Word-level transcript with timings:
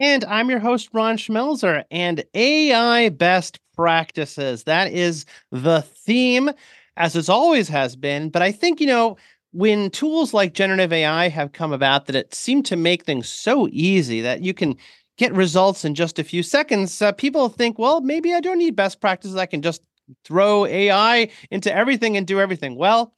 And 0.00 0.24
I'm 0.24 0.48
your 0.50 0.60
host, 0.60 0.88
Ron 0.92 1.16
Schmelzer, 1.16 1.84
and 1.90 2.24
AI 2.34 3.08
best 3.08 3.58
practices. 3.74 4.64
That 4.64 4.92
is 4.92 5.24
the 5.50 5.82
theme, 5.82 6.50
as 6.96 7.16
it 7.16 7.28
always 7.28 7.68
has 7.68 7.96
been. 7.96 8.30
But 8.30 8.42
I 8.42 8.52
think, 8.52 8.80
you 8.80 8.86
know, 8.86 9.16
when 9.52 9.90
tools 9.90 10.32
like 10.32 10.54
generative 10.54 10.92
AI 10.92 11.28
have 11.28 11.52
come 11.52 11.72
about, 11.72 12.06
that 12.06 12.16
it 12.16 12.34
seemed 12.34 12.66
to 12.66 12.76
make 12.76 13.04
things 13.04 13.28
so 13.28 13.68
easy 13.72 14.20
that 14.20 14.42
you 14.42 14.54
can 14.54 14.76
get 15.16 15.32
results 15.34 15.84
in 15.84 15.96
just 15.96 16.20
a 16.20 16.24
few 16.24 16.44
seconds, 16.44 17.02
uh, 17.02 17.10
people 17.12 17.48
think, 17.48 17.76
well, 17.76 18.00
maybe 18.00 18.32
I 18.34 18.40
don't 18.40 18.58
need 18.58 18.76
best 18.76 19.00
practices. 19.00 19.36
I 19.36 19.46
can 19.46 19.62
just 19.62 19.82
throw 20.24 20.64
AI 20.64 21.28
into 21.50 21.74
everything 21.74 22.16
and 22.16 22.24
do 22.26 22.40
everything. 22.40 22.76
Well, 22.76 23.12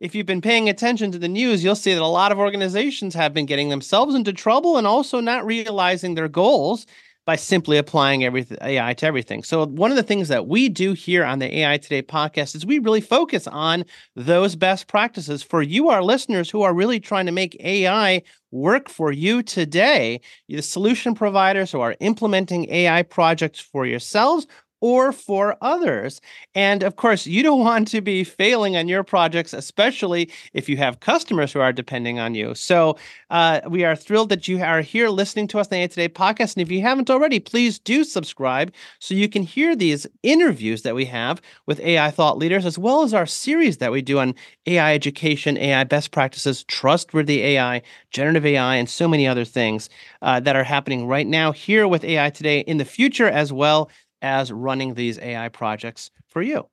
if 0.00 0.14
you've 0.14 0.26
been 0.26 0.40
paying 0.40 0.68
attention 0.68 1.12
to 1.12 1.18
the 1.18 1.28
news, 1.28 1.62
you'll 1.62 1.74
see 1.74 1.94
that 1.94 2.02
a 2.02 2.06
lot 2.06 2.32
of 2.32 2.38
organizations 2.38 3.14
have 3.14 3.32
been 3.32 3.46
getting 3.46 3.68
themselves 3.68 4.14
into 4.14 4.32
trouble 4.32 4.76
and 4.76 4.86
also 4.86 5.20
not 5.20 5.46
realizing 5.46 6.14
their 6.14 6.28
goals 6.28 6.86
by 7.26 7.36
simply 7.36 7.78
applying 7.78 8.22
everything 8.22 8.58
AI 8.60 8.92
to 8.94 9.06
everything. 9.06 9.42
So 9.42 9.64
one 9.66 9.90
of 9.90 9.96
the 9.96 10.02
things 10.02 10.28
that 10.28 10.46
we 10.46 10.68
do 10.68 10.92
here 10.92 11.24
on 11.24 11.38
the 11.38 11.58
AI 11.60 11.78
Today 11.78 12.02
podcast 12.02 12.54
is 12.54 12.66
we 12.66 12.78
really 12.78 13.00
focus 13.00 13.46
on 13.46 13.84
those 14.14 14.56
best 14.56 14.88
practices 14.88 15.42
for 15.42 15.62
you 15.62 15.88
our 15.88 16.02
listeners 16.02 16.50
who 16.50 16.62
are 16.62 16.74
really 16.74 17.00
trying 17.00 17.26
to 17.26 17.32
make 17.32 17.56
AI 17.60 18.22
work 18.50 18.88
for 18.88 19.10
you 19.10 19.42
today. 19.42 20.20
The 20.48 20.60
solution 20.60 21.14
providers 21.14 21.72
who 21.72 21.80
are 21.80 21.96
implementing 22.00 22.70
AI 22.70 23.02
projects 23.02 23.58
for 23.58 23.86
yourselves 23.86 24.46
or 24.84 25.12
for 25.12 25.56
others. 25.62 26.20
And 26.54 26.82
of 26.82 26.96
course, 26.96 27.26
you 27.26 27.42
don't 27.42 27.60
want 27.70 27.88
to 27.88 28.02
be 28.02 28.22
failing 28.22 28.76
on 28.76 28.86
your 28.86 29.02
projects, 29.02 29.54
especially 29.54 30.30
if 30.52 30.68
you 30.68 30.76
have 30.76 31.00
customers 31.00 31.54
who 31.54 31.60
are 31.60 31.72
depending 31.72 32.18
on 32.18 32.34
you. 32.34 32.54
So 32.54 32.98
uh, 33.30 33.62
we 33.66 33.82
are 33.82 33.96
thrilled 33.96 34.28
that 34.28 34.46
you 34.46 34.62
are 34.62 34.82
here 34.82 35.08
listening 35.08 35.48
to 35.48 35.58
us 35.58 35.68
on 35.68 35.70
the 35.70 35.76
AI 35.76 35.86
Today 35.86 36.08
podcast. 36.10 36.54
And 36.54 36.60
if 36.60 36.70
you 36.70 36.82
haven't 36.82 37.08
already, 37.08 37.40
please 37.40 37.78
do 37.78 38.04
subscribe 38.04 38.74
so 38.98 39.14
you 39.14 39.26
can 39.26 39.42
hear 39.42 39.74
these 39.74 40.06
interviews 40.22 40.82
that 40.82 40.94
we 40.94 41.06
have 41.06 41.40
with 41.64 41.80
AI 41.80 42.10
thought 42.10 42.36
leaders, 42.36 42.66
as 42.66 42.78
well 42.78 43.04
as 43.04 43.14
our 43.14 43.24
series 43.24 43.78
that 43.78 43.90
we 43.90 44.02
do 44.02 44.18
on 44.18 44.34
AI 44.66 44.92
education, 44.92 45.56
AI 45.56 45.84
best 45.84 46.10
practices, 46.10 46.62
trustworthy 46.64 47.40
AI, 47.40 47.80
generative 48.10 48.44
AI, 48.44 48.76
and 48.76 48.90
so 48.90 49.08
many 49.08 49.26
other 49.26 49.46
things 49.46 49.88
uh, 50.20 50.40
that 50.40 50.56
are 50.56 50.64
happening 50.64 51.06
right 51.06 51.26
now 51.26 51.52
here 51.52 51.88
with 51.88 52.04
AI 52.04 52.28
Today 52.28 52.60
in 52.60 52.76
the 52.76 52.84
future 52.84 53.28
as 53.28 53.50
well 53.50 53.88
as 54.24 54.50
running 54.50 54.94
these 54.94 55.18
AI 55.18 55.50
projects 55.50 56.10
for 56.26 56.40
you. 56.40 56.66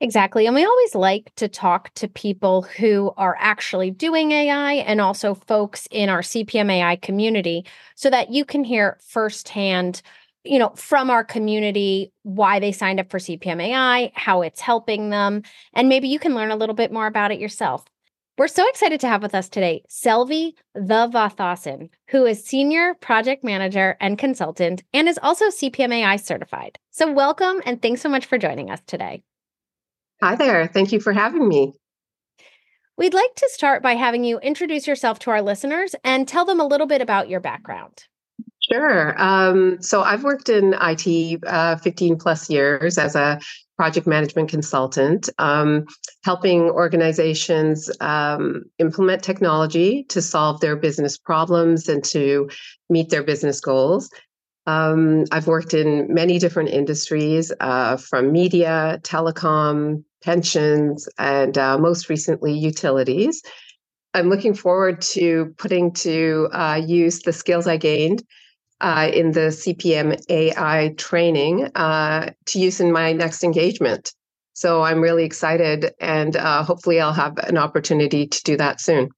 Exactly. 0.00 0.46
And 0.46 0.54
we 0.54 0.64
always 0.64 0.94
like 0.94 1.34
to 1.36 1.48
talk 1.48 1.92
to 1.94 2.06
people 2.06 2.62
who 2.62 3.12
are 3.16 3.36
actually 3.40 3.90
doing 3.90 4.30
AI 4.30 4.74
and 4.74 5.00
also 5.00 5.34
folks 5.34 5.88
in 5.90 6.08
our 6.08 6.20
CPMAI 6.20 7.02
community 7.02 7.66
so 7.96 8.08
that 8.10 8.30
you 8.30 8.44
can 8.44 8.62
hear 8.62 8.96
firsthand, 9.00 10.02
you 10.44 10.58
know, 10.60 10.68
from 10.76 11.10
our 11.10 11.24
community 11.24 12.12
why 12.22 12.60
they 12.60 12.70
signed 12.70 13.00
up 13.00 13.10
for 13.10 13.18
CPMAI, 13.18 14.12
how 14.14 14.42
it's 14.42 14.60
helping 14.60 15.10
them, 15.10 15.42
and 15.74 15.88
maybe 15.88 16.06
you 16.06 16.20
can 16.20 16.34
learn 16.34 16.52
a 16.52 16.56
little 16.56 16.76
bit 16.76 16.92
more 16.92 17.08
about 17.08 17.32
it 17.32 17.40
yourself. 17.40 17.84
We're 18.38 18.46
so 18.46 18.68
excited 18.68 19.00
to 19.00 19.08
have 19.08 19.20
with 19.20 19.34
us 19.34 19.48
today 19.48 19.82
Selvi 19.88 20.52
the 20.72 21.08
Vathasan, 21.08 21.90
who 22.10 22.24
is 22.24 22.44
Senior 22.44 22.94
Project 22.94 23.42
Manager 23.42 23.96
and 24.00 24.16
Consultant 24.16 24.84
and 24.94 25.08
is 25.08 25.18
also 25.20 25.46
CPMAI 25.46 26.24
certified. 26.24 26.78
So, 26.92 27.12
welcome 27.12 27.60
and 27.66 27.82
thanks 27.82 28.00
so 28.00 28.08
much 28.08 28.26
for 28.26 28.38
joining 28.38 28.70
us 28.70 28.80
today. 28.86 29.24
Hi 30.22 30.36
there. 30.36 30.68
Thank 30.68 30.92
you 30.92 31.00
for 31.00 31.12
having 31.12 31.48
me. 31.48 31.72
We'd 32.96 33.12
like 33.12 33.34
to 33.34 33.50
start 33.52 33.82
by 33.82 33.96
having 33.96 34.22
you 34.22 34.38
introduce 34.38 34.86
yourself 34.86 35.18
to 35.20 35.30
our 35.30 35.42
listeners 35.42 35.96
and 36.04 36.28
tell 36.28 36.44
them 36.44 36.60
a 36.60 36.66
little 36.66 36.86
bit 36.86 37.02
about 37.02 37.28
your 37.28 37.40
background. 37.40 38.04
Sure. 38.70 39.20
Um, 39.20 39.82
so 39.82 40.02
I've 40.02 40.22
worked 40.22 40.48
in 40.48 40.76
IT 40.80 41.40
uh, 41.44 41.74
15 41.78 42.16
plus 42.18 42.48
years 42.48 42.98
as 42.98 43.16
a 43.16 43.40
project 43.78 44.08
management 44.08 44.50
consultant, 44.50 45.30
um, 45.38 45.86
helping 46.24 46.62
organizations 46.62 47.88
um, 48.00 48.64
implement 48.78 49.22
technology 49.22 50.02
to 50.08 50.20
solve 50.20 50.60
their 50.60 50.74
business 50.74 51.16
problems 51.16 51.88
and 51.88 52.02
to 52.02 52.50
meet 52.90 53.08
their 53.08 53.22
business 53.22 53.60
goals. 53.60 54.10
Um, 54.66 55.24
I've 55.30 55.46
worked 55.46 55.74
in 55.74 56.12
many 56.12 56.40
different 56.40 56.70
industries, 56.70 57.52
uh, 57.60 57.96
from 57.96 58.32
media, 58.32 58.98
telecom, 59.02 60.04
pensions, 60.24 61.08
and 61.16 61.56
uh, 61.56 61.78
most 61.78 62.10
recently 62.10 62.52
utilities. 62.52 63.42
I'm 64.12 64.28
looking 64.28 64.54
forward 64.54 65.00
to 65.12 65.54
putting 65.56 65.92
to 65.92 66.48
uh, 66.52 66.80
use 66.84 67.20
the 67.20 67.32
skills 67.32 67.68
I 67.68 67.76
gained 67.76 68.24
uh, 68.80 69.10
in 69.12 69.32
the 69.32 69.48
CPMAI 69.50 70.96
training 70.96 71.70
uh, 71.74 72.30
to 72.46 72.58
use 72.58 72.80
in 72.80 72.92
my 72.92 73.12
next 73.12 73.42
engagement. 73.44 74.12
So 74.52 74.82
I'm 74.82 75.00
really 75.00 75.24
excited, 75.24 75.92
and 76.00 76.36
uh, 76.36 76.64
hopefully, 76.64 77.00
I'll 77.00 77.12
have 77.12 77.38
an 77.38 77.56
opportunity 77.56 78.26
to 78.26 78.42
do 78.42 78.56
that 78.56 78.80
soon. 78.80 79.10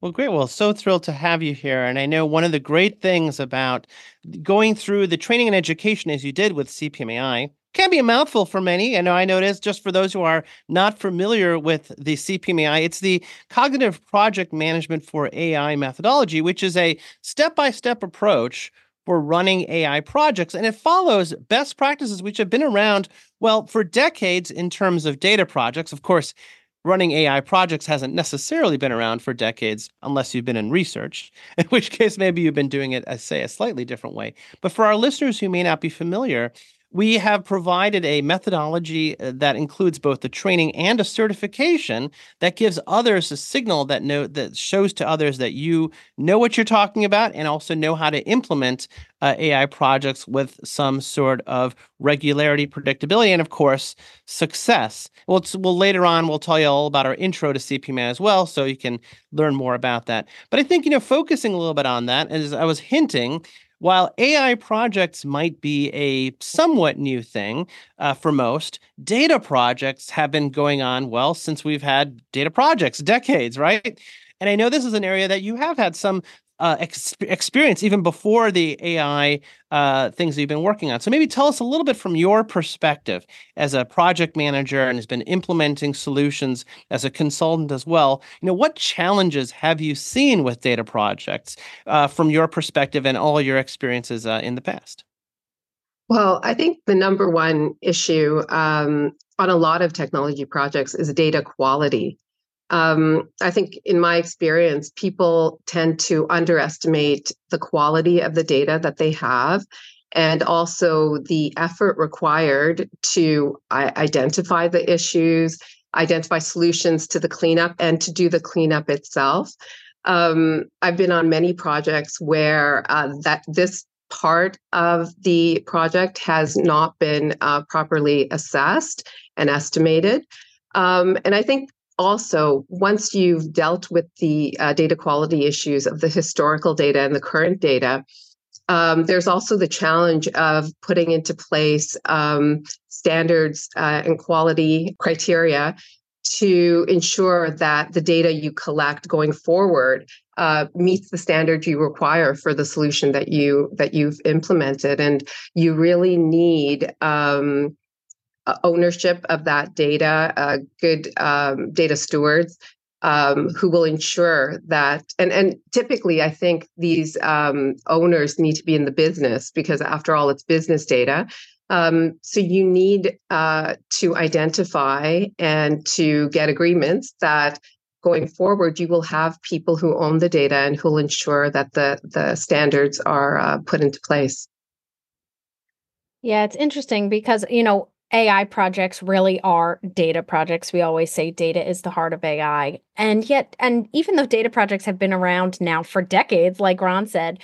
Well, 0.00 0.12
great. 0.12 0.28
Well, 0.28 0.48
so 0.48 0.72
thrilled 0.72 1.04
to 1.04 1.12
have 1.12 1.42
you 1.42 1.54
here. 1.54 1.84
And 1.84 1.98
I 1.98 2.04
know 2.04 2.26
one 2.26 2.44
of 2.44 2.52
the 2.52 2.60
great 2.60 3.00
things 3.00 3.40
about 3.40 3.86
going 4.42 4.74
through 4.74 5.06
the 5.06 5.16
training 5.16 5.46
and 5.46 5.56
education 5.56 6.10
as 6.10 6.22
you 6.22 6.30
did 6.30 6.52
with 6.52 6.68
CPMAI 6.68 7.50
can 7.74 7.90
be 7.90 7.98
a 7.98 8.02
mouthful 8.02 8.46
for 8.46 8.60
many. 8.60 8.94
And 8.96 9.08
I 9.08 9.24
know 9.24 9.34
I 9.34 9.40
noticed 9.40 9.62
just 9.62 9.82
for 9.82 9.92
those 9.92 10.12
who 10.12 10.22
are 10.22 10.44
not 10.68 10.98
familiar 10.98 11.58
with 11.58 11.92
the 11.98 12.14
CPMAI, 12.14 12.84
it's 12.84 13.00
the 13.00 13.22
Cognitive 13.50 14.04
Project 14.06 14.52
Management 14.52 15.04
for 15.04 15.28
AI 15.32 15.76
methodology, 15.76 16.40
which 16.40 16.62
is 16.62 16.76
a 16.76 16.96
step 17.20 17.54
by 17.56 17.70
step 17.70 18.02
approach 18.02 18.72
for 19.04 19.20
running 19.20 19.68
AI 19.68 20.00
projects. 20.00 20.54
And 20.54 20.64
it 20.64 20.74
follows 20.74 21.34
best 21.48 21.76
practices 21.76 22.22
which 22.22 22.38
have 22.38 22.48
been 22.48 22.62
around, 22.62 23.08
well, 23.40 23.66
for 23.66 23.84
decades 23.84 24.50
in 24.50 24.70
terms 24.70 25.04
of 25.04 25.20
data 25.20 25.44
projects. 25.44 25.92
Of 25.92 26.02
course, 26.02 26.32
running 26.84 27.12
AI 27.12 27.40
projects 27.40 27.86
hasn't 27.86 28.14
necessarily 28.14 28.76
been 28.76 28.92
around 28.92 29.20
for 29.22 29.32
decades 29.34 29.90
unless 30.02 30.34
you've 30.34 30.44
been 30.44 30.56
in 30.56 30.70
research, 30.70 31.32
in 31.58 31.66
which 31.66 31.90
case 31.90 32.18
maybe 32.18 32.42
you've 32.42 32.54
been 32.54 32.68
doing 32.68 32.92
it, 32.92 33.04
as 33.06 33.22
say, 33.22 33.42
a 33.42 33.48
slightly 33.48 33.84
different 33.84 34.14
way. 34.14 34.34
But 34.60 34.72
for 34.72 34.84
our 34.84 34.96
listeners 34.96 35.40
who 35.40 35.48
may 35.48 35.62
not 35.62 35.80
be 35.80 35.88
familiar, 35.88 36.52
we 36.94 37.18
have 37.18 37.44
provided 37.44 38.04
a 38.04 38.22
methodology 38.22 39.18
uh, 39.18 39.32
that 39.34 39.56
includes 39.56 39.98
both 39.98 40.20
the 40.20 40.28
training 40.28 40.74
and 40.76 41.00
a 41.00 41.04
certification 41.04 42.08
that 42.38 42.54
gives 42.54 42.78
others 42.86 43.32
a 43.32 43.36
signal 43.36 43.84
that 43.84 44.04
know 44.04 44.26
that 44.28 44.56
shows 44.56 44.92
to 44.94 45.06
others 45.06 45.38
that 45.38 45.52
you 45.52 45.90
know 46.16 46.38
what 46.38 46.56
you're 46.56 46.64
talking 46.64 47.04
about 47.04 47.34
and 47.34 47.48
also 47.48 47.74
know 47.74 47.96
how 47.96 48.10
to 48.10 48.20
implement 48.26 48.86
uh, 49.20 49.34
AI 49.38 49.66
projects 49.66 50.28
with 50.28 50.60
some 50.64 51.00
sort 51.00 51.40
of 51.46 51.74
regularity, 51.98 52.66
predictability, 52.66 53.28
and 53.28 53.40
of 53.40 53.50
course 53.50 53.96
success. 54.26 55.10
Well, 55.26 55.42
well 55.58 55.76
later 55.76 56.06
on 56.06 56.28
we'll 56.28 56.38
tell 56.38 56.60
you 56.60 56.66
all 56.66 56.86
about 56.86 57.06
our 57.06 57.14
intro 57.14 57.52
to 57.52 57.58
CPMAI 57.58 58.10
as 58.10 58.20
well, 58.20 58.46
so 58.46 58.64
you 58.64 58.76
can 58.76 59.00
learn 59.32 59.54
more 59.56 59.74
about 59.74 60.06
that. 60.06 60.28
But 60.50 60.60
I 60.60 60.62
think 60.62 60.84
you 60.84 60.92
know 60.92 61.00
focusing 61.00 61.54
a 61.54 61.58
little 61.58 61.74
bit 61.74 61.86
on 61.86 62.06
that, 62.06 62.30
as 62.30 62.52
I 62.52 62.64
was 62.64 62.78
hinting, 62.78 63.44
while 63.84 64.14
AI 64.16 64.54
projects 64.54 65.26
might 65.26 65.60
be 65.60 65.90
a 65.90 66.34
somewhat 66.40 66.96
new 66.96 67.20
thing 67.20 67.66
uh, 67.98 68.14
for 68.14 68.32
most, 68.32 68.78
data 69.02 69.38
projects 69.38 70.08
have 70.08 70.30
been 70.30 70.48
going 70.48 70.80
on, 70.80 71.10
well, 71.10 71.34
since 71.34 71.66
we've 71.66 71.82
had 71.82 72.18
data 72.32 72.50
projects, 72.50 72.96
decades, 73.00 73.58
right? 73.58 74.00
And 74.40 74.48
I 74.48 74.56
know 74.56 74.70
this 74.70 74.86
is 74.86 74.94
an 74.94 75.04
area 75.04 75.28
that 75.28 75.42
you 75.42 75.56
have 75.56 75.76
had 75.76 75.94
some 75.94 76.22
uh, 76.60 76.76
ex- 76.78 77.14
experience 77.20 77.82
even 77.82 78.02
before 78.02 78.50
the 78.50 78.78
AI 78.80 79.40
uh, 79.70 80.10
things 80.10 80.34
that 80.34 80.42
you've 80.42 80.48
been 80.48 80.62
working 80.62 80.90
on. 80.90 81.00
So 81.00 81.10
maybe 81.10 81.26
tell 81.26 81.46
us 81.46 81.60
a 81.60 81.64
little 81.64 81.84
bit 81.84 81.96
from 81.96 82.16
your 82.16 82.44
perspective 82.44 83.26
as 83.56 83.74
a 83.74 83.84
project 83.84 84.36
manager 84.36 84.88
and 84.88 84.96
has 84.96 85.06
been 85.06 85.22
implementing 85.22 85.94
solutions 85.94 86.64
as 86.90 87.04
a 87.04 87.10
consultant 87.10 87.72
as 87.72 87.86
well. 87.86 88.22
You 88.40 88.46
know, 88.46 88.54
what 88.54 88.76
challenges 88.76 89.50
have 89.50 89.80
you 89.80 89.94
seen 89.94 90.44
with 90.44 90.60
data 90.60 90.84
projects 90.84 91.56
uh, 91.86 92.06
from 92.06 92.30
your 92.30 92.46
perspective 92.46 93.04
and 93.04 93.16
all 93.16 93.40
your 93.40 93.58
experiences 93.58 94.26
uh, 94.26 94.40
in 94.42 94.54
the 94.54 94.60
past? 94.60 95.04
Well, 96.08 96.40
I 96.44 96.54
think 96.54 96.78
the 96.86 96.94
number 96.94 97.30
one 97.30 97.74
issue 97.80 98.42
um, 98.50 99.12
on 99.38 99.50
a 99.50 99.56
lot 99.56 99.82
of 99.82 99.92
technology 99.92 100.44
projects 100.44 100.94
is 100.94 101.12
data 101.14 101.42
quality 101.42 102.18
um, 102.74 103.28
I 103.40 103.52
think 103.52 103.78
in 103.84 104.00
my 104.00 104.16
experience, 104.16 104.90
people 104.96 105.60
tend 105.64 106.00
to 106.00 106.26
underestimate 106.28 107.30
the 107.50 107.58
quality 107.58 108.18
of 108.18 108.34
the 108.34 108.42
data 108.42 108.80
that 108.82 108.96
they 108.96 109.12
have 109.12 109.64
and 110.10 110.42
also 110.42 111.18
the 111.18 111.52
effort 111.56 111.96
required 111.98 112.90
to 113.02 113.56
identify 113.70 114.66
the 114.66 114.92
issues, 114.92 115.56
identify 115.94 116.40
solutions 116.40 117.06
to 117.08 117.20
the 117.20 117.28
cleanup, 117.28 117.76
and 117.78 118.00
to 118.00 118.12
do 118.12 118.28
the 118.28 118.40
cleanup 118.40 118.90
itself. 118.90 119.52
Um, 120.04 120.64
I've 120.82 120.96
been 120.96 121.12
on 121.12 121.28
many 121.28 121.52
projects 121.52 122.20
where 122.20 122.84
uh, 122.90 123.12
that 123.22 123.44
this 123.46 123.84
part 124.10 124.58
of 124.72 125.10
the 125.22 125.62
project 125.64 126.18
has 126.18 126.56
not 126.56 126.98
been 126.98 127.36
uh, 127.40 127.62
properly 127.68 128.26
assessed 128.32 129.08
and 129.36 129.48
estimated. 129.48 130.24
Um, 130.74 131.16
and 131.24 131.36
I 131.36 131.42
think 131.42 131.70
also, 131.98 132.64
once 132.68 133.14
you've 133.14 133.52
dealt 133.52 133.90
with 133.90 134.06
the 134.16 134.56
uh, 134.58 134.72
data 134.72 134.96
quality 134.96 135.44
issues 135.44 135.86
of 135.86 136.00
the 136.00 136.08
historical 136.08 136.74
data 136.74 137.00
and 137.00 137.14
the 137.14 137.20
current 137.20 137.60
data, 137.60 138.04
um, 138.68 139.04
there's 139.04 139.28
also 139.28 139.56
the 139.56 139.68
challenge 139.68 140.26
of 140.28 140.70
putting 140.80 141.10
into 141.10 141.34
place 141.34 141.96
um, 142.06 142.62
standards 142.88 143.68
uh, 143.76 144.02
and 144.04 144.18
quality 144.18 144.96
criteria 144.98 145.76
to 146.24 146.86
ensure 146.88 147.50
that 147.50 147.92
the 147.92 148.00
data 148.00 148.32
you 148.32 148.50
collect 148.50 149.06
going 149.08 149.32
forward 149.32 150.08
uh, 150.38 150.66
meets 150.74 151.10
the 151.10 151.18
standard 151.18 151.66
you 151.66 151.78
require 151.78 152.34
for 152.34 152.54
the 152.54 152.64
solution 152.64 153.12
that 153.12 153.28
you 153.28 153.70
that 153.74 153.92
you've 153.92 154.18
implemented. 154.24 155.00
And 155.00 155.28
you 155.54 155.74
really 155.74 156.16
need 156.16 156.92
um, 157.02 157.76
ownership 158.62 159.24
of 159.28 159.44
that 159.44 159.74
data 159.74 160.32
uh, 160.36 160.58
good 160.80 161.08
um, 161.18 161.72
data 161.72 161.96
stewards 161.96 162.58
um, 163.02 163.50
who 163.50 163.68
will 163.70 163.84
ensure 163.84 164.58
that 164.66 165.04
and 165.18 165.32
and 165.32 165.56
typically 165.72 166.22
i 166.22 166.30
think 166.30 166.68
these 166.76 167.16
um, 167.22 167.74
owners 167.88 168.38
need 168.38 168.54
to 168.54 168.64
be 168.64 168.74
in 168.74 168.84
the 168.84 168.92
business 168.92 169.50
because 169.50 169.80
after 169.80 170.14
all 170.14 170.30
it's 170.30 170.42
business 170.42 170.84
data 170.84 171.26
um, 171.70 172.18
so 172.22 172.40
you 172.40 172.62
need 172.62 173.18
uh, 173.30 173.76
to 173.94 174.14
identify 174.16 175.24
and 175.38 175.84
to 175.86 176.28
get 176.28 176.50
agreements 176.50 177.14
that 177.20 177.58
going 178.04 178.28
forward, 178.28 178.78
you 178.78 178.86
will 178.86 179.02
have 179.02 179.40
people 179.42 179.76
who 179.76 179.96
own 179.96 180.18
the 180.18 180.28
data 180.28 180.56
and 180.56 180.76
who 180.76 180.90
will 180.90 180.98
ensure 180.98 181.50
that 181.50 181.72
the 181.72 181.98
the 182.04 182.36
standards 182.36 183.00
are 183.00 183.38
uh, 183.38 183.58
put 183.66 183.80
into 183.80 183.98
place. 184.04 184.46
Yeah, 186.22 186.44
it's 186.44 186.56
interesting 186.56 187.08
because 187.08 187.44
you 187.48 187.62
know 187.62 187.88
AI 188.14 188.44
projects 188.44 189.02
really 189.02 189.40
are 189.42 189.80
data 189.92 190.22
projects. 190.22 190.72
We 190.72 190.82
always 190.82 191.10
say 191.12 191.32
data 191.32 191.68
is 191.68 191.82
the 191.82 191.90
heart 191.90 192.14
of 192.14 192.24
AI, 192.24 192.80
and 192.96 193.28
yet, 193.28 193.56
and 193.58 193.88
even 193.92 194.16
though 194.16 194.26
data 194.26 194.48
projects 194.50 194.84
have 194.86 194.98
been 194.98 195.12
around 195.12 195.60
now 195.60 195.82
for 195.82 196.00
decades, 196.00 196.60
like 196.60 196.80
Ron 196.80 197.06
said, 197.08 197.40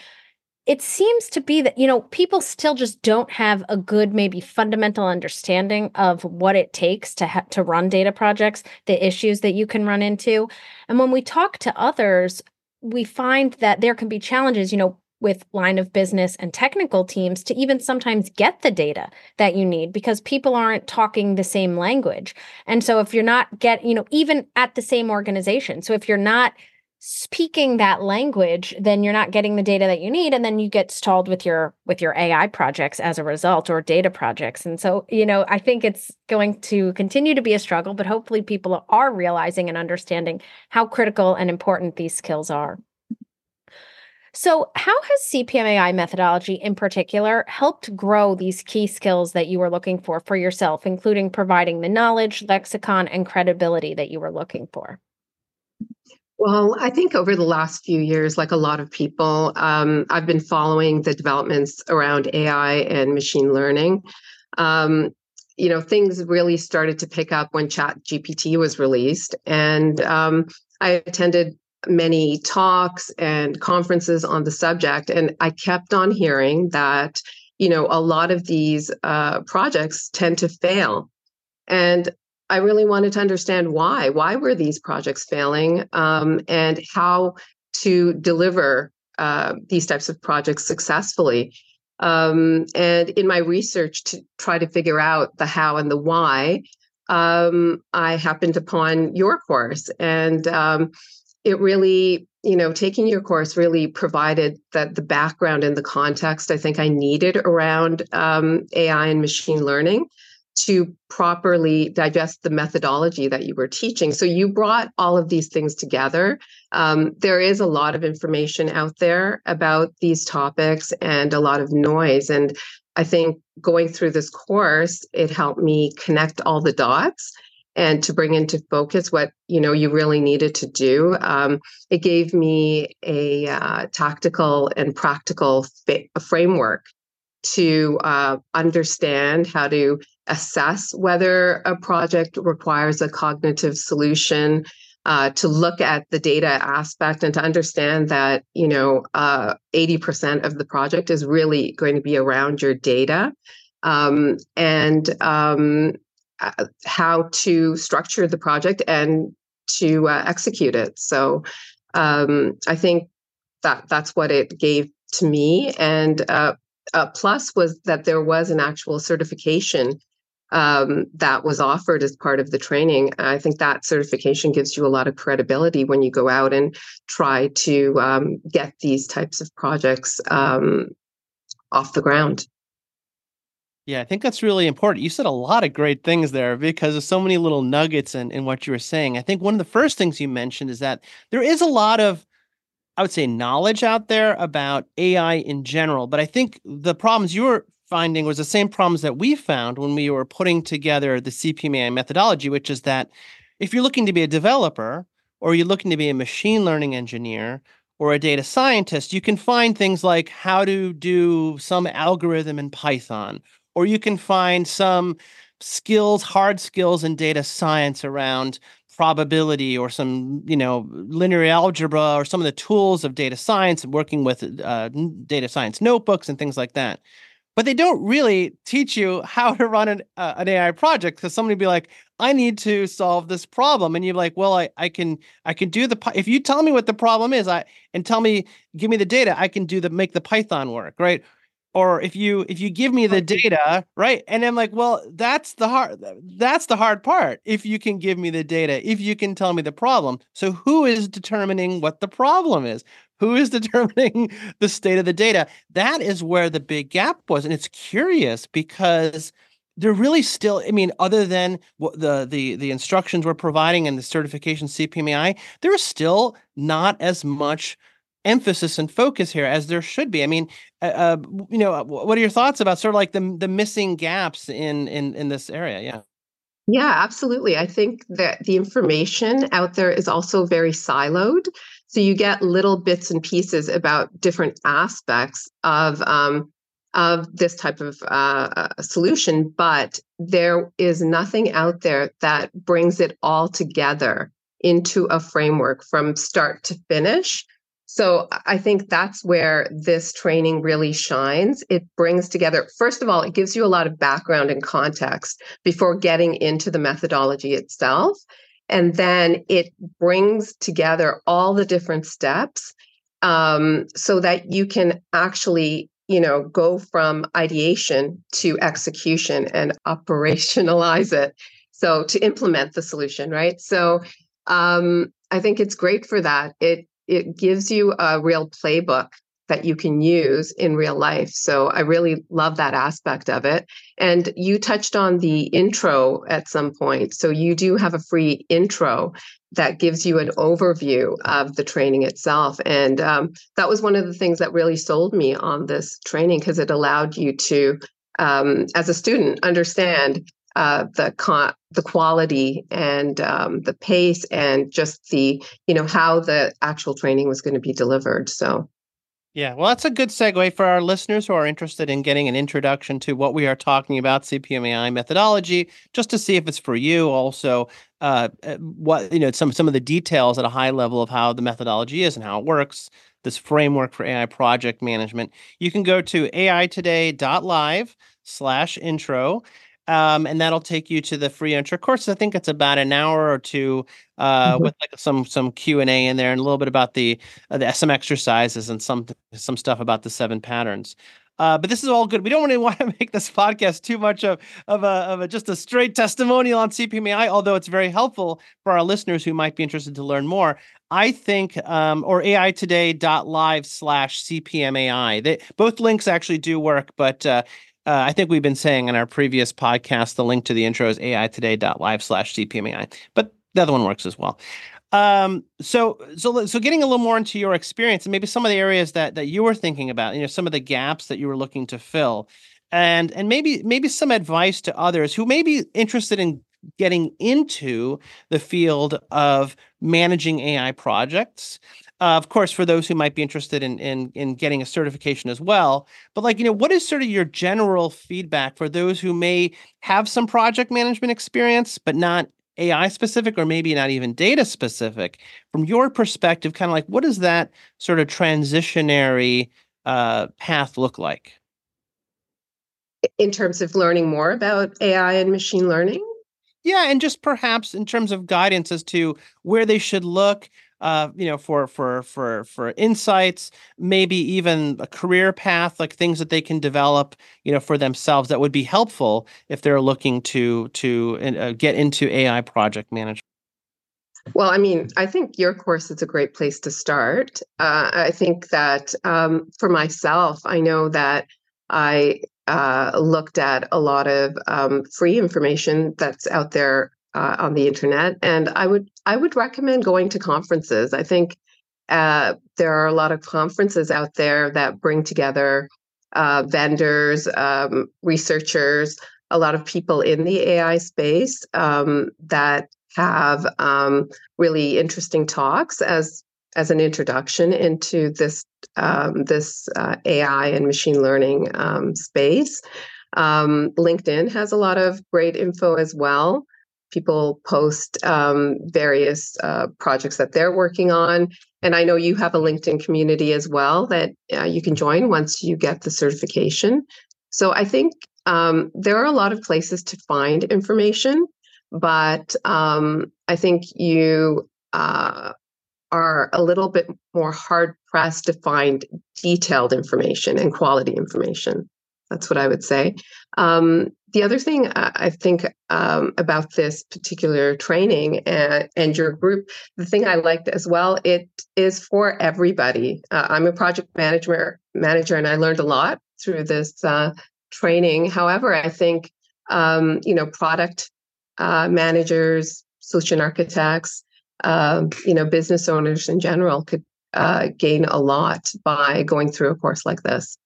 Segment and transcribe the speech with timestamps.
[0.66, 4.40] it seems to be that you know people still just don't have a good maybe
[4.40, 9.54] fundamental understanding of what it takes to ha- to run data projects the issues that
[9.54, 10.48] you can run into.
[10.88, 12.42] And when we talk to others
[12.82, 14.72] we find that there can be challenges.
[14.72, 19.08] You know with line of business and technical teams to even sometimes get the data
[19.36, 22.34] that you need because people aren't talking the same language.
[22.66, 26.08] And so if you're not get you know even at the same organization so if
[26.08, 26.52] you're not
[27.02, 30.68] speaking that language then you're not getting the data that you need and then you
[30.68, 34.66] get stalled with your with your ai projects as a result or data projects.
[34.66, 38.06] And so you know i think it's going to continue to be a struggle but
[38.06, 42.78] hopefully people are realizing and understanding how critical and important these skills are
[44.32, 49.70] so how has cpmai methodology in particular helped grow these key skills that you were
[49.70, 54.68] looking for for yourself including providing the knowledge lexicon and credibility that you were looking
[54.72, 54.98] for
[56.40, 60.24] well, I think over the last few years, like a lot of people, um, I've
[60.24, 64.04] been following the developments around AI and machine learning.
[64.56, 65.10] Um,
[65.58, 70.46] you know, things really started to pick up when Chat GPT was released, and um,
[70.80, 77.20] I attended many talks and conferences on the subject, and I kept on hearing that
[77.58, 81.10] you know a lot of these uh, projects tend to fail,
[81.66, 82.08] and
[82.48, 84.08] I really wanted to understand why.
[84.10, 87.34] Why were these projects failing, um, and how
[87.82, 91.52] to deliver uh, these types of projects successfully.
[91.98, 96.62] Um, and in my research to try to figure out the how and the why,
[97.10, 100.92] um, I happened upon your course, and um,
[101.44, 106.50] it really, you know, taking your course really provided that the background and the context
[106.50, 110.06] I think I needed around um, AI and machine learning
[110.56, 114.12] to properly digest the methodology that you were teaching.
[114.12, 116.38] So you brought all of these things together.
[116.72, 121.60] Um, there is a lot of information out there about these topics and a lot
[121.60, 122.30] of noise.
[122.30, 122.56] And
[122.96, 127.32] I think going through this course, it helped me connect all the dots
[127.76, 131.16] and to bring into focus what you know you really needed to do.
[131.20, 136.84] Um, it gave me a uh, tactical and practical fa- framework
[137.42, 144.64] to uh, understand how to assess whether a project requires a cognitive solution,
[145.06, 150.44] uh, to look at the data aspect and to understand that you know uh, 80%
[150.44, 153.32] of the project is really going to be around your data
[153.82, 155.94] um, and um,
[156.40, 159.34] uh, how to structure the project and
[159.78, 160.98] to uh, execute it.
[160.98, 161.44] So
[161.94, 163.08] um, I think
[163.62, 166.54] that that's what it gave to me and uh,
[167.14, 170.00] plus was that there was an actual certification
[170.52, 173.12] um, that was offered as part of the training.
[173.18, 176.76] I think that certification gives you a lot of credibility when you go out and
[177.06, 180.88] try to um, get these types of projects um,
[181.70, 182.46] off the ground.
[183.86, 185.02] Yeah, I think that's really important.
[185.02, 188.30] You said a lot of great things there because of so many little nuggets in,
[188.30, 189.18] in what you were saying.
[189.18, 192.00] I think one of the first things you mentioned is that there is a lot
[192.00, 192.26] of
[192.96, 197.34] I would say knowledge out there about AI in general, but I think the problems
[197.34, 201.20] you were finding was the same problems that we found when we were putting together
[201.20, 203.10] the CPMAI methodology, which is that
[203.60, 205.06] if you're looking to be a developer
[205.40, 207.62] or you're looking to be a machine learning engineer
[207.98, 212.70] or a data scientist, you can find things like how to do some algorithm in
[212.70, 213.42] Python,
[213.74, 215.16] or you can find some
[215.60, 218.58] skills, hard skills in data science around
[219.00, 223.86] probability or some you know linear algebra or some of the tools of data science
[223.86, 224.90] working with uh,
[225.24, 227.00] data science notebooks and things like that.
[227.56, 231.32] But they don't really teach you how to run an, uh, an ai project because
[231.32, 233.96] somebody be like i need to solve this problem.
[233.96, 236.70] And you're like well i, I can i can do the if you tell me
[236.70, 238.44] what the problem is i and tell me
[238.76, 241.24] give me the data i can do the make the python work right
[241.74, 244.22] or if you if you give me the data right?
[244.28, 246.02] And i'm like well that's the hard
[246.36, 249.52] that's the hard part if you can give me the data if you can tell
[249.52, 250.18] me the problem.
[250.34, 252.84] So who is determining what the problem is?
[253.20, 255.46] Who is determining the state of the data?
[255.70, 259.32] That is where the big gap was and it's curious because
[259.76, 263.96] they're really still i mean other than what the the the instructions we're providing and
[263.98, 267.78] the certification cpmai there's still not as much
[268.24, 270.22] emphasis and focus here as there should be.
[270.22, 270.48] I mean,
[270.82, 271.16] uh, uh
[271.48, 274.88] you know, what are your thoughts about sort of like the the missing gaps in
[274.88, 275.80] in in this area?
[275.80, 276.00] Yeah.
[276.72, 277.56] Yeah, absolutely.
[277.56, 281.46] I think that the information out there is also very siloed.
[281.88, 286.52] So you get little bits and pieces about different aspects of um,
[286.94, 293.18] of this type of uh, solution, but there is nothing out there that brings it
[293.22, 297.44] all together into a framework from start to finish
[297.92, 301.64] so I think that's where this training really shines.
[301.68, 305.42] It brings together, first of all, it gives you a lot of background and context
[305.64, 308.16] before getting into the methodology itself.
[308.68, 312.72] And then it brings together all the different steps
[313.22, 321.12] um, so that you can actually you know go from ideation to execution and operationalize
[321.12, 321.34] it
[321.72, 324.00] so to implement the solution right so
[324.48, 329.08] um, i think it's great for that it it gives you a real playbook
[329.48, 331.30] that you can use in real life.
[331.30, 333.66] So I really love that aspect of it.
[333.98, 337.14] And you touched on the intro at some point.
[337.14, 339.12] So you do have a free intro
[339.52, 342.60] that gives you an overview of the training itself.
[342.64, 346.38] And um, that was one of the things that really sold me on this training
[346.38, 347.80] because it allowed you to,
[348.20, 354.70] um, as a student, understand uh, the con- the quality and um, the pace and
[354.70, 358.28] just the you know how the actual training was going to be delivered.
[358.28, 358.68] So.
[359.32, 362.34] Yeah, well, that's a good segue for our listeners who are interested in getting an
[362.34, 366.74] introduction to what we are talking about, CPMAI methodology, just to see if it's for
[366.74, 367.08] you.
[367.08, 367.68] Also,
[368.00, 371.10] uh, uh, what you know, some some of the details at a high level of
[371.10, 372.90] how the methodology is and how it works.
[373.22, 375.32] This framework for AI project management.
[375.60, 379.42] You can go to aitoday.live slash intro
[379.90, 382.08] um, and that'll take you to the free intro course.
[382.08, 383.84] I think it's about an hour or two
[384.18, 384.62] uh, mm-hmm.
[384.62, 387.18] with like some some Q and A in there, and a little bit about the
[387.50, 390.94] uh, the some exercises and some some stuff about the seven patterns.
[391.40, 392.22] Uh, but this is all good.
[392.22, 395.28] We don't really want to make this podcast too much of of a, of a
[395.28, 399.56] just a straight testimonial on CPMAI, although it's very helpful for our listeners who might
[399.56, 400.56] be interested to learn more.
[400.92, 405.22] I think, um, or aitoday.live slash CPMAI.
[405.22, 407.44] They, both links actually do work, but uh,
[407.86, 410.88] uh, I think we've been saying in our previous podcast, the link to the intro
[410.88, 414.38] is aitoday.live slash CPMAI, but the other one works as well.
[414.92, 418.50] Um, so, so, so getting a little more into your experience and maybe some of
[418.50, 421.18] the areas that, that you were thinking about, you know, some of the gaps that
[421.18, 422.28] you were looking to fill
[422.72, 426.42] and, and maybe, maybe some advice to others who may be interested in
[426.76, 431.58] getting into the field of managing AI projects
[432.00, 435.28] uh, of course, for those who might be interested in, in in getting a certification
[435.28, 435.86] as well.
[436.14, 439.52] But like, you know, what is sort of your general feedback for those who may
[439.80, 445.18] have some project management experience, but not AI specific or maybe not even data specific?
[445.52, 449.50] From your perspective, kind of like what does that sort of transitionary
[449.84, 451.34] uh, path look like?
[453.18, 456.06] In terms of learning more about AI and machine learning?
[456.64, 461.08] Yeah, and just perhaps in terms of guidance as to where they should look, uh,
[461.14, 466.30] you know, for for for for insights, maybe even a career path, like things that
[466.30, 470.68] they can develop, you know, for themselves that would be helpful if they're looking to
[470.68, 473.20] to uh, get into AI project management.
[474.34, 477.40] Well, I mean, I think your course is a great place to start.
[477.58, 481.26] Uh, I think that um, for myself, I know that
[481.68, 487.54] I uh, looked at a lot of um, free information that's out there uh, on
[487.54, 490.92] the internet, and I would I would recommend going to conferences.
[490.92, 491.36] I think
[491.88, 495.68] uh, there are a lot of conferences out there that bring together
[496.12, 498.96] uh, vendors, um, researchers,
[499.30, 505.80] a lot of people in the AI space um, that have um, really interesting talks
[505.80, 506.24] as
[506.56, 508.44] as an introduction into this
[508.76, 512.60] um, this uh, AI and machine learning um, space.
[513.16, 516.44] Um, LinkedIn has a lot of great info as well.
[516.90, 521.28] People post um, various uh, projects that they're working on.
[521.62, 525.08] And I know you have a LinkedIn community as well that uh, you can join
[525.08, 526.82] once you get the certification.
[527.30, 527.92] So I think
[528.26, 531.26] um, there are a lot of places to find information,
[531.70, 535.32] but um, I think you uh,
[535.92, 538.84] are a little bit more hard pressed to find
[539.22, 541.68] detailed information and quality information.
[542.10, 542.96] That's what I would say.
[543.38, 549.48] Um, the other thing I think um, about this particular training and, and, your group,
[549.76, 553.02] the thing I liked as well, it is for everybody.
[553.12, 557.12] Uh, I'm a project manager manager, and I learned a lot through this uh,
[557.52, 558.10] training.
[558.10, 559.12] However, I think
[559.48, 560.90] um, you know product
[561.38, 564.02] uh, managers, solution architects,
[564.42, 569.50] uh, you know business owners in general could uh, gain a lot by going through
[569.50, 570.36] a course like this.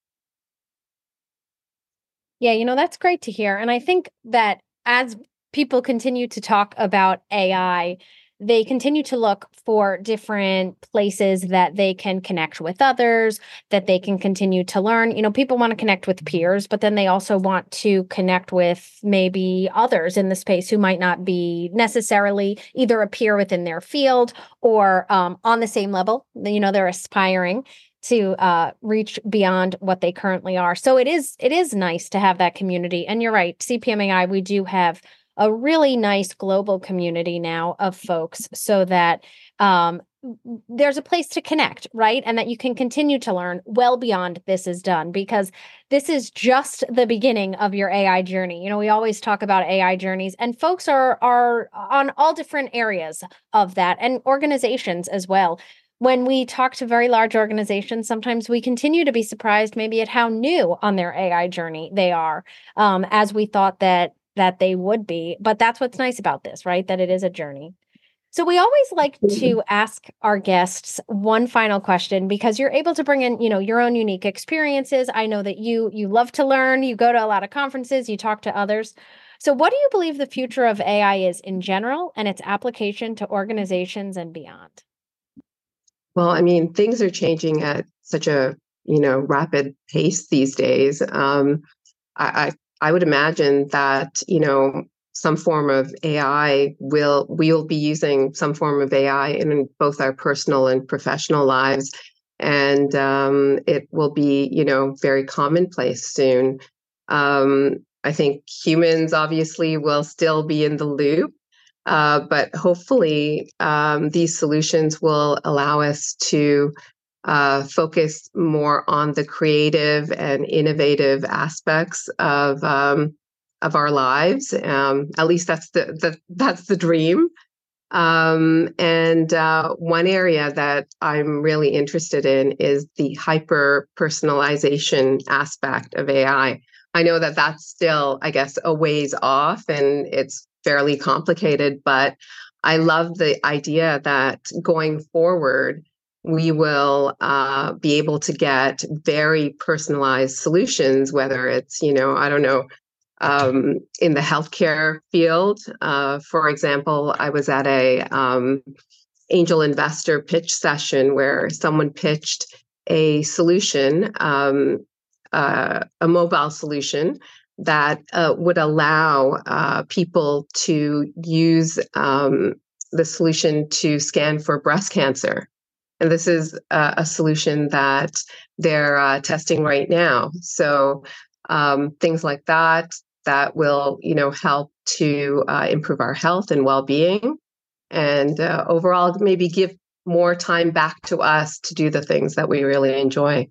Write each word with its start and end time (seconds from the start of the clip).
Yeah, 2.39 2.53
you 2.53 2.65
know, 2.65 2.75
that's 2.75 2.97
great 2.97 3.21
to 3.23 3.31
hear. 3.31 3.57
And 3.57 3.71
I 3.71 3.79
think 3.79 4.09
that 4.25 4.59
as 4.85 5.15
people 5.53 5.81
continue 5.81 6.27
to 6.27 6.41
talk 6.41 6.75
about 6.77 7.21
AI, 7.31 7.97
they 8.41 8.65
continue 8.65 9.01
to 9.03 9.15
look 9.15 9.45
for 9.65 9.97
different 9.97 10.75
places 10.91 11.43
that 11.43 11.77
they 11.77 11.93
can 11.93 12.19
connect 12.19 12.59
with 12.59 12.81
others, 12.81 13.39
that 13.69 13.87
they 13.87 13.97
can 13.97 14.19
continue 14.19 14.65
to 14.65 14.81
learn. 14.81 15.15
You 15.15 15.21
know, 15.21 15.31
people 15.31 15.57
want 15.57 15.71
to 15.71 15.77
connect 15.77 16.05
with 16.05 16.25
peers, 16.25 16.67
but 16.67 16.81
then 16.81 16.95
they 16.95 17.07
also 17.07 17.37
want 17.39 17.71
to 17.71 18.03
connect 18.05 18.51
with 18.51 18.99
maybe 19.01 19.69
others 19.73 20.17
in 20.17 20.27
the 20.27 20.35
space 20.35 20.69
who 20.69 20.77
might 20.77 20.99
not 20.99 21.23
be 21.23 21.69
necessarily 21.73 22.59
either 22.73 23.01
a 23.01 23.07
peer 23.07 23.37
within 23.37 23.63
their 23.63 23.79
field 23.79 24.33
or 24.61 25.05
um, 25.09 25.37
on 25.45 25.61
the 25.61 25.67
same 25.67 25.93
level. 25.93 26.25
You 26.35 26.59
know, 26.59 26.73
they're 26.73 26.87
aspiring 26.87 27.63
to 28.05 28.35
uh, 28.41 28.71
reach 28.81 29.19
beyond 29.27 29.75
what 29.79 30.01
they 30.01 30.11
currently 30.11 30.57
are. 30.57 30.75
So 30.75 30.97
it 30.97 31.07
is 31.07 31.35
it 31.39 31.51
is 31.51 31.73
nice 31.73 32.09
to 32.09 32.19
have 32.19 32.37
that 32.37 32.55
community. 32.55 33.07
And 33.07 33.21
you're 33.21 33.31
right, 33.31 33.57
CPMAI, 33.59 34.29
we 34.29 34.41
do 34.41 34.63
have 34.63 35.01
a 35.37 35.51
really 35.51 35.97
nice 35.97 36.33
global 36.33 36.79
community 36.79 37.39
now 37.39 37.75
of 37.79 37.97
folks, 37.97 38.47
so 38.53 38.85
that 38.85 39.25
um, 39.59 40.01
there's 40.69 40.97
a 40.97 41.01
place 41.01 41.27
to 41.29 41.41
connect, 41.41 41.87
right? 41.93 42.23
And 42.25 42.37
that 42.37 42.47
you 42.47 42.57
can 42.57 42.73
continue 42.73 43.19
to 43.19 43.33
learn 43.33 43.61
well 43.65 43.97
beyond 43.97 44.41
this 44.47 44.65
is 44.65 44.81
done 44.81 45.11
because 45.11 45.51
this 45.89 46.07
is 46.07 46.31
just 46.31 46.83
the 46.89 47.05
beginning 47.05 47.55
of 47.55 47.75
your 47.75 47.89
AI 47.89 48.21
journey. 48.21 48.63
You 48.63 48.69
know, 48.69 48.77
we 48.77 48.89
always 48.89 49.19
talk 49.19 49.43
about 49.43 49.65
AI 49.65 49.95
journeys 49.95 50.35
and 50.39 50.59
folks 50.59 50.87
are 50.87 51.17
are 51.21 51.69
on 51.73 52.11
all 52.17 52.33
different 52.33 52.69
areas 52.73 53.23
of 53.51 53.75
that 53.75 53.97
and 53.99 54.21
organizations 54.25 55.07
as 55.07 55.27
well 55.27 55.59
when 55.99 56.25
we 56.25 56.45
talk 56.45 56.75
to 56.75 56.85
very 56.85 57.07
large 57.07 57.35
organizations, 57.35 58.07
sometimes 58.07 58.49
we 58.49 58.61
continue 58.61 59.05
to 59.05 59.11
be 59.11 59.23
surprised 59.23 59.75
maybe 59.75 60.01
at 60.01 60.07
how 60.07 60.27
new 60.27 60.75
on 60.81 60.95
their 60.95 61.13
AI 61.13 61.47
journey 61.47 61.89
they 61.93 62.11
are, 62.11 62.43
um, 62.75 63.05
as 63.11 63.33
we 63.33 63.45
thought 63.45 63.79
that 63.79 64.13
that 64.35 64.59
they 64.59 64.75
would 64.75 65.07
be. 65.07 65.37
But 65.39 65.59
that's 65.59 65.79
what's 65.79 65.97
nice 65.97 66.19
about 66.19 66.43
this, 66.43 66.65
right? 66.65 66.85
That 66.87 66.99
it 66.99 67.09
is 67.09 67.23
a 67.23 67.29
journey. 67.29 67.73
So 68.31 68.43
we 68.43 68.57
always 68.57 68.91
like 68.91 69.17
to 69.21 69.27
mm-hmm. 69.27 69.59
ask 69.69 70.07
our 70.21 70.37
guests 70.37 70.99
one 71.07 71.47
final 71.47 71.79
question 71.79 72.27
because 72.27 72.59
you're 72.59 72.69
able 72.69 72.93
to 72.95 73.03
bring 73.05 73.21
in, 73.21 73.39
you 73.39 73.47
know, 73.47 73.59
your 73.59 73.79
own 73.79 73.95
unique 73.95 74.25
experiences. 74.25 75.09
I 75.13 75.25
know 75.25 75.41
that 75.41 75.57
you 75.57 75.89
you 75.93 76.09
love 76.09 76.33
to 76.33 76.45
learn, 76.45 76.83
you 76.83 76.97
go 76.97 77.13
to 77.13 77.23
a 77.23 77.27
lot 77.27 77.45
of 77.45 77.49
conferences, 77.49 78.09
you 78.09 78.17
talk 78.17 78.41
to 78.41 78.57
others. 78.57 78.93
So 79.39 79.53
what 79.53 79.69
do 79.69 79.77
you 79.77 79.87
believe 79.89 80.17
the 80.17 80.25
future 80.25 80.65
of 80.65 80.81
AI 80.81 81.15
is 81.15 81.39
in 81.39 81.61
general 81.61 82.11
and 82.17 82.27
its 82.27 82.41
application 82.43 83.15
to 83.15 83.29
organizations 83.29 84.17
and 84.17 84.33
beyond? 84.33 84.83
Well, 86.15 86.29
I 86.29 86.41
mean, 86.41 86.73
things 86.73 87.01
are 87.01 87.09
changing 87.09 87.63
at 87.63 87.85
such 88.01 88.27
a 88.27 88.55
you 88.85 88.99
know 88.99 89.19
rapid 89.19 89.75
pace 89.89 90.27
these 90.27 90.55
days. 90.55 91.01
Um, 91.11 91.61
I, 92.15 92.51
I 92.81 92.87
I 92.89 92.91
would 92.91 93.03
imagine 93.03 93.67
that 93.69 94.21
you 94.27 94.39
know 94.39 94.83
some 95.13 95.37
form 95.37 95.69
of 95.69 95.93
AI 96.03 96.75
will 96.79 97.25
we'll 97.29 97.65
be 97.65 97.75
using 97.75 98.33
some 98.33 98.53
form 98.53 98.81
of 98.81 98.93
AI 98.93 99.29
in 99.29 99.69
both 99.79 100.01
our 100.01 100.13
personal 100.13 100.67
and 100.67 100.87
professional 100.87 101.45
lives, 101.45 101.91
and 102.39 102.95
um, 102.95 103.59
it 103.67 103.87
will 103.91 104.11
be 104.11 104.49
you 104.51 104.65
know 104.65 104.95
very 105.01 105.25
commonplace 105.25 106.07
soon. 106.07 106.59
Um, 107.09 107.85
I 108.03 108.13
think 108.13 108.43
humans 108.47 109.13
obviously 109.13 109.77
will 109.77 110.03
still 110.03 110.43
be 110.43 110.63
in 110.65 110.77
the 110.77 110.85
loop, 110.85 111.33
uh, 111.85 112.21
but 112.21 112.53
hopefully, 112.55 113.51
um, 113.59 114.09
these 114.09 114.37
solutions 114.37 115.01
will 115.01 115.39
allow 115.43 115.81
us 115.81 116.15
to 116.15 116.73
uh, 117.25 117.63
focus 117.63 118.29
more 118.35 118.89
on 118.89 119.13
the 119.13 119.25
creative 119.25 120.11
and 120.11 120.45
innovative 120.45 121.25
aspects 121.25 122.07
of 122.19 122.63
um, 122.63 123.15
of 123.61 123.75
our 123.75 123.91
lives. 123.91 124.53
Um, 124.53 125.09
at 125.17 125.27
least 125.27 125.47
that's 125.47 125.69
the, 125.71 125.85
the 125.85 126.17
that's 126.29 126.65
the 126.67 126.77
dream. 126.77 127.29
Um, 127.91 128.69
and 128.79 129.33
uh, 129.33 129.75
one 129.75 130.07
area 130.07 130.51
that 130.53 130.87
I'm 131.01 131.41
really 131.41 131.69
interested 131.69 132.25
in 132.25 132.53
is 132.53 132.87
the 132.97 133.13
hyper 133.13 133.87
personalization 133.97 135.21
aspect 135.27 135.93
of 135.93 136.09
AI. 136.09 136.61
I 136.93 137.03
know 137.03 137.19
that 137.19 137.35
that's 137.35 137.65
still, 137.67 138.19
I 138.21 138.31
guess, 138.31 138.57
a 138.63 138.73
ways 138.73 139.13
off, 139.21 139.63
and 139.69 140.07
it's 140.07 140.47
fairly 140.65 140.97
complicated, 140.97 141.81
but 141.85 142.17
I 142.65 142.77
love 142.77 143.19
the 143.19 143.33
idea 143.45 144.01
that 144.03 144.41
going 144.61 144.99
forward, 144.99 145.85
we 146.23 146.51
will 146.51 147.15
uh, 147.21 147.73
be 147.73 147.93
able 147.93 148.19
to 148.21 148.33
get 148.33 148.83
very 148.89 149.51
personalized 149.59 150.37
solutions, 150.37 151.13
whether 151.13 151.47
it's, 151.47 151.83
you 151.83 151.93
know, 151.93 152.17
I 152.17 152.27
don't 152.27 152.41
know, 152.41 152.63
um, 153.21 153.79
in 154.01 154.15
the 154.15 154.21
healthcare 154.21 154.99
field. 155.11 155.59
Uh, 155.79 156.19
for 156.19 156.49
example, 156.49 157.15
I 157.19 157.29
was 157.29 157.47
at 157.47 157.67
a 157.67 158.01
um, 158.09 158.63
angel 159.29 159.61
investor 159.61 160.19
pitch 160.19 160.51
session 160.51 161.13
where 161.13 161.49
someone 161.51 161.91
pitched 161.91 162.47
a 162.87 163.21
solution, 163.21 164.11
um, 164.19 164.85
uh, 165.31 165.81
a 166.01 166.07
mobile 166.07 166.49
solution 166.49 167.19
that 167.57 168.01
uh, 168.13 168.35
would 168.37 168.57
allow 168.57 169.37
uh, 169.45 169.83
people 169.83 170.47
to 170.53 171.11
use 171.23 171.79
um, 171.93 172.55
the 172.91 173.05
solution 173.05 173.67
to 173.69 173.99
scan 173.99 174.39
for 174.39 174.59
breast 174.59 174.91
cancer. 174.91 175.49
And 175.99 176.11
this 176.11 176.27
is 176.27 176.59
uh, 176.71 176.93
a 176.97 177.05
solution 177.05 177.69
that 177.69 178.17
they're 178.57 178.97
uh, 178.97 179.21
testing 179.21 179.63
right 179.63 179.89
now. 179.89 180.31
So 180.41 181.03
um, 181.49 181.91
things 182.01 182.23
like 182.23 182.45
that 182.45 182.93
that 183.25 183.55
will, 183.55 183.97
you 184.01 184.15
know, 184.15 184.31
help 184.31 184.71
to 184.85 185.43
uh, 185.47 185.67
improve 185.69 185.99
our 185.99 186.13
health 186.13 186.51
and 186.51 186.65
well-being, 186.65 187.37
and 187.89 188.39
uh, 188.39 188.65
overall 188.67 189.15
maybe 189.19 189.47
give 189.47 189.75
more 190.05 190.35
time 190.35 190.71
back 190.71 191.01
to 191.03 191.17
us 191.19 191.59
to 191.59 191.73
do 191.73 191.89
the 191.89 192.01
things 192.01 192.35
that 192.35 192.49
we 192.49 192.63
really 192.63 192.99
enjoy. 192.99 193.47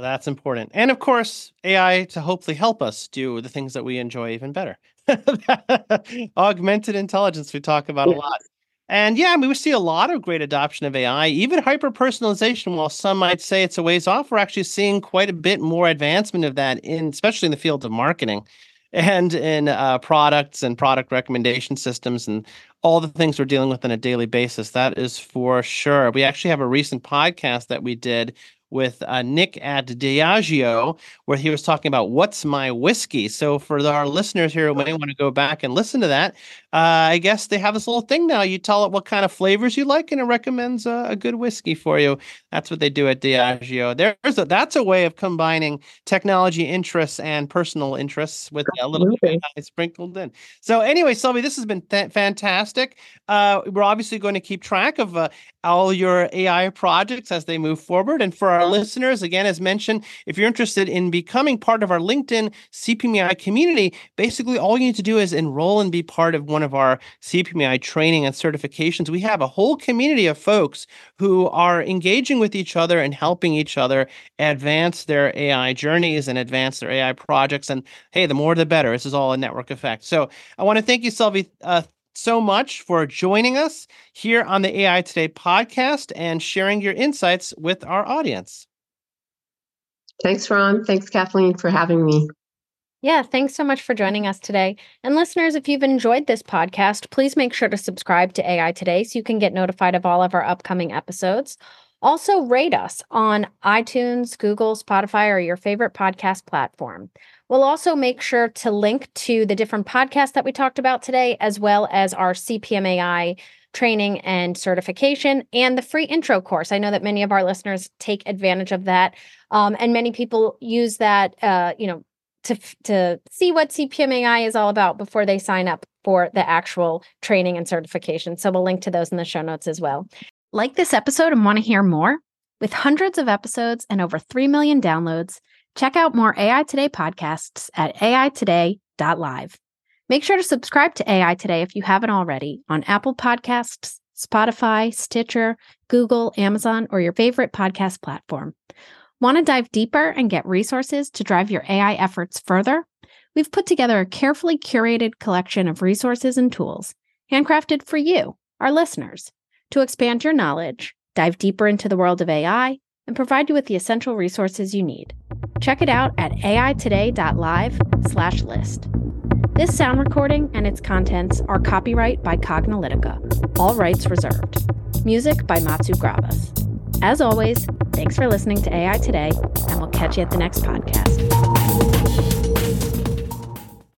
Well, 0.00 0.10
that's 0.10 0.26
important. 0.26 0.70
And 0.72 0.90
of 0.90 0.98
course, 0.98 1.52
AI 1.62 2.04
to 2.08 2.22
hopefully 2.22 2.54
help 2.54 2.80
us 2.80 3.06
do 3.06 3.42
the 3.42 3.50
things 3.50 3.74
that 3.74 3.84
we 3.84 3.98
enjoy 3.98 4.30
even 4.30 4.50
better. 4.50 4.78
Augmented 6.38 6.96
intelligence, 6.96 7.52
we 7.52 7.60
talk 7.60 7.90
about 7.90 8.08
yeah. 8.08 8.14
a 8.14 8.16
lot. 8.16 8.40
And 8.88 9.18
yeah, 9.18 9.34
I 9.34 9.36
mean, 9.36 9.50
we 9.50 9.54
see 9.54 9.72
a 9.72 9.78
lot 9.78 10.10
of 10.10 10.22
great 10.22 10.40
adoption 10.40 10.86
of 10.86 10.96
AI, 10.96 11.28
even 11.28 11.62
hyper 11.62 11.90
personalization. 11.90 12.76
While 12.76 12.88
some 12.88 13.18
might 13.18 13.42
say 13.42 13.62
it's 13.62 13.76
a 13.76 13.82
ways 13.82 14.06
off, 14.06 14.30
we're 14.30 14.38
actually 14.38 14.62
seeing 14.62 15.02
quite 15.02 15.28
a 15.28 15.34
bit 15.34 15.60
more 15.60 15.86
advancement 15.86 16.46
of 16.46 16.54
that, 16.54 16.78
in 16.78 17.08
especially 17.08 17.48
in 17.48 17.52
the 17.52 17.58
field 17.58 17.84
of 17.84 17.92
marketing 17.92 18.46
and 18.94 19.34
in 19.34 19.68
uh, 19.68 19.98
products 19.98 20.62
and 20.62 20.78
product 20.78 21.12
recommendation 21.12 21.76
systems 21.76 22.26
and 22.26 22.46
all 22.80 23.00
the 23.00 23.08
things 23.08 23.38
we're 23.38 23.44
dealing 23.44 23.68
with 23.68 23.84
on 23.84 23.90
a 23.90 23.98
daily 23.98 24.24
basis. 24.24 24.70
That 24.70 24.96
is 24.96 25.18
for 25.18 25.62
sure. 25.62 26.10
We 26.10 26.24
actually 26.24 26.52
have 26.52 26.60
a 26.60 26.66
recent 26.66 27.02
podcast 27.02 27.66
that 27.66 27.82
we 27.82 27.94
did 27.94 28.34
with 28.70 29.02
uh, 29.02 29.22
Nick 29.22 29.58
at 29.62 29.86
Diageo, 29.86 30.98
where 31.26 31.38
he 31.38 31.50
was 31.50 31.62
talking 31.62 31.88
about 31.88 32.10
what's 32.10 32.44
my 32.44 32.70
whiskey. 32.70 33.28
So 33.28 33.58
for 33.58 33.84
our 33.86 34.06
listeners 34.06 34.52
here 34.52 34.68
who 34.68 34.74
may 34.74 34.92
want 34.92 35.10
to 35.10 35.14
go 35.14 35.30
back 35.30 35.62
and 35.62 35.74
listen 35.74 36.00
to 36.00 36.06
that, 36.08 36.34
uh, 36.72 37.10
I 37.10 37.18
guess 37.18 37.48
they 37.48 37.58
have 37.58 37.74
this 37.74 37.88
little 37.88 38.02
thing 38.02 38.26
now. 38.26 38.42
You 38.42 38.58
tell 38.58 38.84
it 38.84 38.92
what 38.92 39.04
kind 39.04 39.24
of 39.24 39.32
flavors 39.32 39.76
you 39.76 39.84
like, 39.84 40.12
and 40.12 40.20
it 40.20 40.24
recommends 40.24 40.86
a, 40.86 41.06
a 41.08 41.16
good 41.16 41.34
whiskey 41.34 41.74
for 41.74 41.98
you. 41.98 42.16
That's 42.52 42.70
what 42.70 42.78
they 42.78 42.90
do 42.90 43.08
at 43.08 43.20
Diageo. 43.20 43.96
There's 43.96 44.38
a, 44.38 44.44
that's 44.44 44.76
a 44.76 44.82
way 44.82 45.04
of 45.04 45.16
combining 45.16 45.82
technology 46.06 46.64
interests 46.64 47.18
and 47.18 47.50
personal 47.50 47.96
interests 47.96 48.52
with 48.52 48.66
a 48.80 48.86
little 48.86 49.16
bit 49.20 49.40
sprinkled 49.60 50.16
in. 50.16 50.30
So 50.60 50.80
anyway, 50.80 51.14
Selvie, 51.14 51.42
this 51.42 51.56
has 51.56 51.66
been 51.66 51.82
th- 51.82 52.12
fantastic. 52.12 52.98
Uh, 53.28 53.62
we're 53.66 53.82
obviously 53.82 54.18
going 54.18 54.34
to 54.34 54.40
keep 54.40 54.62
track 54.62 54.98
of 54.98 55.16
uh, 55.16 55.28
all 55.64 55.92
your 55.92 56.28
AI 56.32 56.70
projects 56.70 57.30
as 57.30 57.44
they 57.44 57.58
move 57.58 57.80
forward. 57.80 58.22
And 58.22 58.34
for 58.34 58.48
our 58.48 58.66
listeners, 58.66 59.22
again, 59.22 59.46
as 59.46 59.60
mentioned, 59.60 60.04
if 60.26 60.38
you're 60.38 60.46
interested 60.46 60.88
in 60.88 61.10
becoming 61.10 61.58
part 61.58 61.82
of 61.82 61.90
our 61.90 61.98
LinkedIn 61.98 62.52
CPMAI 62.72 63.38
community, 63.38 63.94
basically 64.16 64.58
all 64.58 64.78
you 64.78 64.86
need 64.86 64.96
to 64.96 65.02
do 65.02 65.18
is 65.18 65.32
enroll 65.32 65.80
and 65.80 65.92
be 65.92 66.02
part 66.02 66.34
of 66.34 66.46
one 66.48 66.59
of 66.62 66.74
our 66.74 66.98
CPMAI 67.22 67.80
training 67.80 68.26
and 68.26 68.34
certifications. 68.34 69.08
We 69.08 69.20
have 69.20 69.40
a 69.40 69.46
whole 69.46 69.76
community 69.76 70.26
of 70.26 70.38
folks 70.38 70.86
who 71.18 71.48
are 71.48 71.82
engaging 71.82 72.40
with 72.40 72.54
each 72.54 72.76
other 72.76 72.98
and 72.98 73.14
helping 73.14 73.54
each 73.54 73.78
other 73.78 74.08
advance 74.38 75.04
their 75.04 75.32
AI 75.36 75.72
journeys 75.72 76.28
and 76.28 76.38
advance 76.38 76.80
their 76.80 76.90
AI 76.90 77.12
projects. 77.12 77.70
And 77.70 77.82
hey, 78.12 78.26
the 78.26 78.34
more 78.34 78.54
the 78.54 78.66
better. 78.66 78.92
This 78.92 79.06
is 79.06 79.14
all 79.14 79.32
a 79.32 79.36
network 79.36 79.70
effect. 79.70 80.04
So 80.04 80.30
I 80.58 80.64
want 80.64 80.78
to 80.78 80.84
thank 80.84 81.04
you, 81.04 81.10
Selvie. 81.10 81.50
Uh, 81.62 81.82
so 82.14 82.40
much 82.40 82.82
for 82.82 83.06
joining 83.06 83.56
us 83.56 83.86
here 84.12 84.42
on 84.42 84.62
the 84.62 84.80
AI 84.80 85.02
Today 85.02 85.28
podcast 85.28 86.12
and 86.14 86.42
sharing 86.42 86.82
your 86.82 86.92
insights 86.92 87.54
with 87.56 87.84
our 87.84 88.06
audience. 88.06 88.66
Thanks, 90.22 90.50
Ron. 90.50 90.84
Thanks, 90.84 91.08
Kathleen, 91.08 91.56
for 91.56 91.70
having 91.70 92.04
me. 92.04 92.28
Yeah, 93.02 93.22
thanks 93.22 93.54
so 93.54 93.64
much 93.64 93.80
for 93.80 93.94
joining 93.94 94.26
us 94.26 94.38
today. 94.38 94.76
And 95.02 95.14
listeners, 95.14 95.54
if 95.54 95.68
you've 95.68 95.82
enjoyed 95.82 96.26
this 96.26 96.42
podcast, 96.42 97.10
please 97.10 97.34
make 97.34 97.54
sure 97.54 97.68
to 97.68 97.76
subscribe 97.78 98.34
to 98.34 98.48
AI 98.50 98.72
Today 98.72 99.04
so 99.04 99.18
you 99.18 99.22
can 99.22 99.38
get 99.38 99.54
notified 99.54 99.94
of 99.94 100.04
all 100.04 100.22
of 100.22 100.34
our 100.34 100.44
upcoming 100.44 100.92
episodes. 100.92 101.56
Also, 102.02 102.42
rate 102.42 102.74
us 102.74 103.02
on 103.10 103.46
iTunes, 103.64 104.36
Google, 104.36 104.74
Spotify, 104.74 105.30
or 105.30 105.38
your 105.38 105.56
favorite 105.56 105.94
podcast 105.94 106.46
platform. 106.46 107.10
We'll 107.48 107.62
also 107.62 107.96
make 107.96 108.20
sure 108.20 108.48
to 108.48 108.70
link 108.70 109.12
to 109.14 109.46
the 109.46 109.54
different 109.56 109.86
podcasts 109.86 110.32
that 110.34 110.44
we 110.44 110.52
talked 110.52 110.78
about 110.78 111.02
today, 111.02 111.36
as 111.40 111.58
well 111.58 111.88
as 111.90 112.12
our 112.14 112.32
CPMAI 112.32 113.38
training 113.72 114.20
and 114.20 114.58
certification 114.58 115.44
and 115.52 115.76
the 115.78 115.82
free 115.82 116.04
intro 116.04 116.40
course. 116.40 116.72
I 116.72 116.78
know 116.78 116.90
that 116.90 117.02
many 117.02 117.22
of 117.22 117.32
our 117.32 117.44
listeners 117.44 117.88
take 117.98 118.22
advantage 118.26 118.72
of 118.72 118.84
that. 118.84 119.14
Um, 119.50 119.76
and 119.78 119.92
many 119.92 120.12
people 120.12 120.56
use 120.60 120.96
that, 120.98 121.34
uh, 121.42 121.74
you 121.78 121.86
know, 121.86 122.04
to 122.44 122.56
to 122.84 123.20
see 123.30 123.52
what 123.52 123.70
CPMAI 123.70 124.46
is 124.46 124.56
all 124.56 124.68
about 124.68 124.98
before 124.98 125.26
they 125.26 125.38
sign 125.38 125.68
up 125.68 125.86
for 126.04 126.30
the 126.34 126.48
actual 126.48 127.04
training 127.22 127.56
and 127.56 127.68
certification. 127.68 128.36
So 128.36 128.50
we'll 128.50 128.64
link 128.64 128.82
to 128.82 128.90
those 128.90 129.10
in 129.10 129.16
the 129.16 129.24
show 129.24 129.42
notes 129.42 129.66
as 129.66 129.80
well. 129.80 130.08
Like 130.52 130.74
this 130.74 130.94
episode 130.94 131.32
and 131.32 131.44
want 131.44 131.58
to 131.58 131.64
hear 131.64 131.82
more? 131.82 132.18
With 132.60 132.72
hundreds 132.72 133.16
of 133.18 133.28
episodes 133.28 133.86
and 133.88 134.00
over 134.00 134.18
3 134.18 134.46
million 134.48 134.80
downloads, 134.80 135.40
check 135.76 135.96
out 135.96 136.14
more 136.14 136.34
AI 136.36 136.62
Today 136.64 136.88
podcasts 136.88 137.70
at 137.74 137.96
aitoday.live. 137.96 139.58
Make 140.08 140.24
sure 140.24 140.36
to 140.36 140.42
subscribe 140.42 140.94
to 140.96 141.10
AI 141.10 141.36
Today 141.36 141.62
if 141.62 141.74
you 141.74 141.82
haven't 141.82 142.10
already 142.10 142.62
on 142.68 142.82
Apple 142.84 143.14
Podcasts, 143.14 144.00
Spotify, 144.16 144.92
Stitcher, 144.92 145.56
Google, 145.88 146.34
Amazon, 146.36 146.88
or 146.90 147.00
your 147.00 147.12
favorite 147.12 147.52
podcast 147.52 148.02
platform. 148.02 148.54
Want 149.20 149.36
to 149.36 149.42
dive 149.42 149.70
deeper 149.70 150.08
and 150.08 150.30
get 150.30 150.46
resources 150.46 151.10
to 151.10 151.22
drive 151.22 151.50
your 151.50 151.62
AI 151.68 151.92
efforts 151.92 152.40
further? 152.46 152.86
We've 153.36 153.52
put 153.52 153.66
together 153.66 154.00
a 154.00 154.06
carefully 154.06 154.56
curated 154.56 155.18
collection 155.20 155.68
of 155.68 155.82
resources 155.82 156.38
and 156.38 156.50
tools, 156.50 156.94
handcrafted 157.30 157.84
for 157.84 157.98
you, 157.98 158.38
our 158.60 158.72
listeners, 158.72 159.30
to 159.72 159.82
expand 159.82 160.24
your 160.24 160.32
knowledge, 160.32 160.94
dive 161.14 161.36
deeper 161.36 161.68
into 161.68 161.86
the 161.86 161.98
world 161.98 162.22
of 162.22 162.30
AI, 162.30 162.78
and 163.06 163.14
provide 163.14 163.50
you 163.50 163.54
with 163.54 163.66
the 163.66 163.76
essential 163.76 164.16
resources 164.16 164.74
you 164.74 164.82
need. 164.82 165.12
Check 165.60 165.82
it 165.82 165.90
out 165.90 166.12
at 166.16 166.32
aitoday.live/list. 166.32 168.88
This 169.52 169.76
sound 169.76 169.98
recording 169.98 170.50
and 170.54 170.66
its 170.66 170.80
contents 170.80 171.42
are 171.46 171.60
copyright 171.60 172.22
by 172.22 172.38
Cognilytica, 172.38 173.58
all 173.58 173.74
rights 173.74 174.06
reserved. 174.06 174.64
Music 175.04 175.46
by 175.46 175.60
Matsu 175.60 175.92
Gravas. 175.92 176.69
As 177.02 177.20
always, 177.20 177.64
thanks 177.92 178.14
for 178.16 178.28
listening 178.28 178.60
to 178.62 178.74
AI 178.74 178.98
Today, 178.98 179.30
and 179.68 179.80
we'll 179.80 179.90
catch 179.90 180.16
you 180.16 180.22
at 180.22 180.30
the 180.30 180.36
next 180.36 180.60
podcast. 180.60 181.39